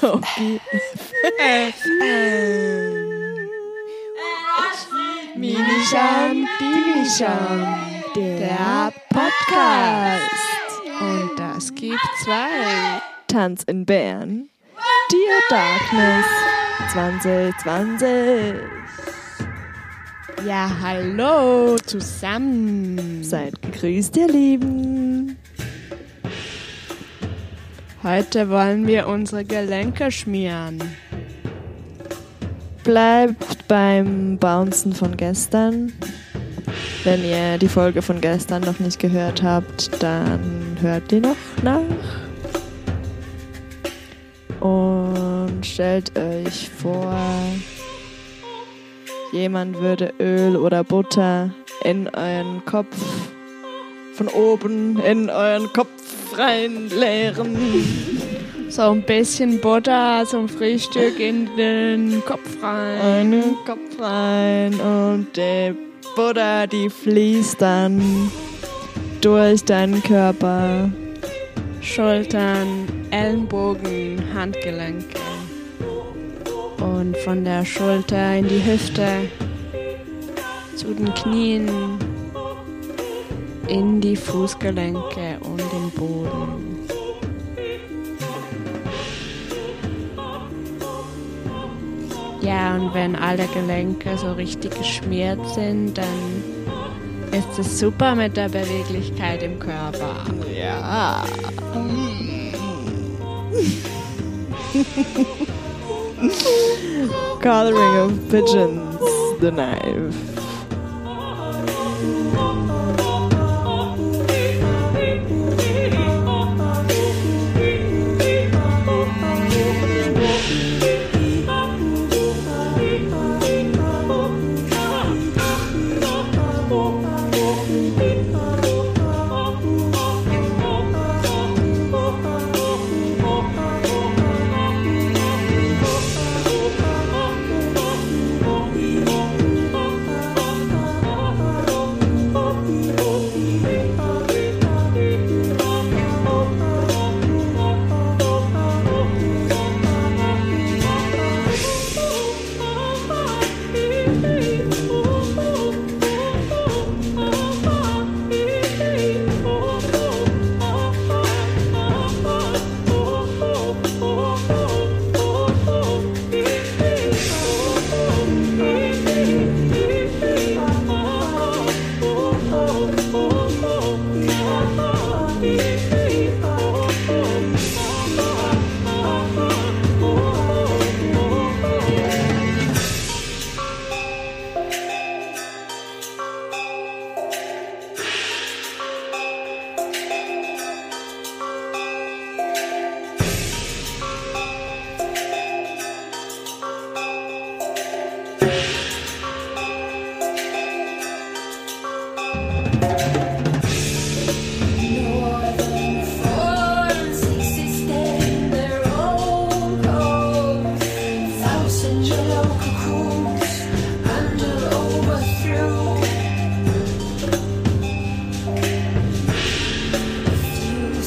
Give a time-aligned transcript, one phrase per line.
[0.00, 0.58] Schoki.
[5.36, 10.22] Minischam, Dimischam, der Podcast.
[11.00, 13.02] Und das gibt zwei.
[13.28, 14.48] Tanz in Bern.
[15.10, 16.26] Dear Darkness
[16.92, 18.54] 2020.
[20.46, 23.22] Ja, hallo zusammen.
[23.22, 25.39] Seid gegrüßt, ihr Lieben.
[28.02, 30.82] Heute wollen wir unsere Gelenke schmieren.
[32.82, 35.92] Bleibt beim Bouncen von gestern.
[37.04, 41.82] Wenn ihr die Folge von gestern noch nicht gehört habt, dann hört die noch nach.
[44.60, 47.14] Und stellt euch vor,
[49.32, 51.50] jemand würde Öl oder Butter
[51.84, 52.96] in euren Kopf
[54.14, 55.90] von oben in euren Kopf
[56.40, 57.56] reinleeren.
[58.68, 63.00] So ein bisschen Butter zum Frühstück in den Kopf rein.
[63.00, 65.74] einen Kopf rein und die
[66.16, 68.30] Butter, die fließt dann
[69.20, 70.90] durch deinen Körper.
[71.80, 75.18] Schultern, Ellenbogen, Handgelenke.
[76.78, 79.06] Und von der Schulter in die Hüfte,
[80.76, 81.68] zu den Knien,
[83.70, 86.88] in die Fußgelenke und den Boden.
[92.40, 96.42] Ja, und wenn alle Gelenke so richtig geschmiert sind, dann
[97.30, 100.24] ist es super mit der Beweglichkeit im Körper.
[100.52, 101.22] Ja.
[107.40, 108.98] Coloring of pigeons,
[109.40, 110.12] the knife.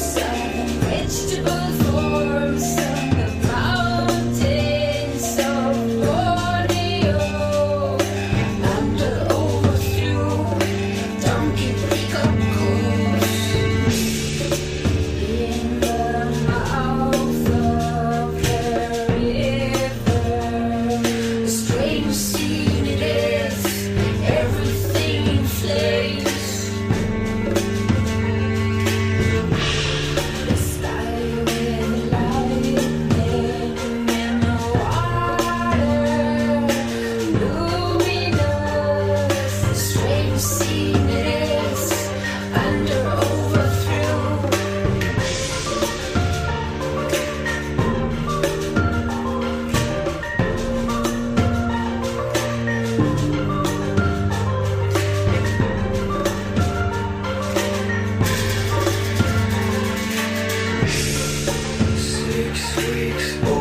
[0.04, 1.83] Fruits and vegetables.
[62.56, 63.53] six weeks.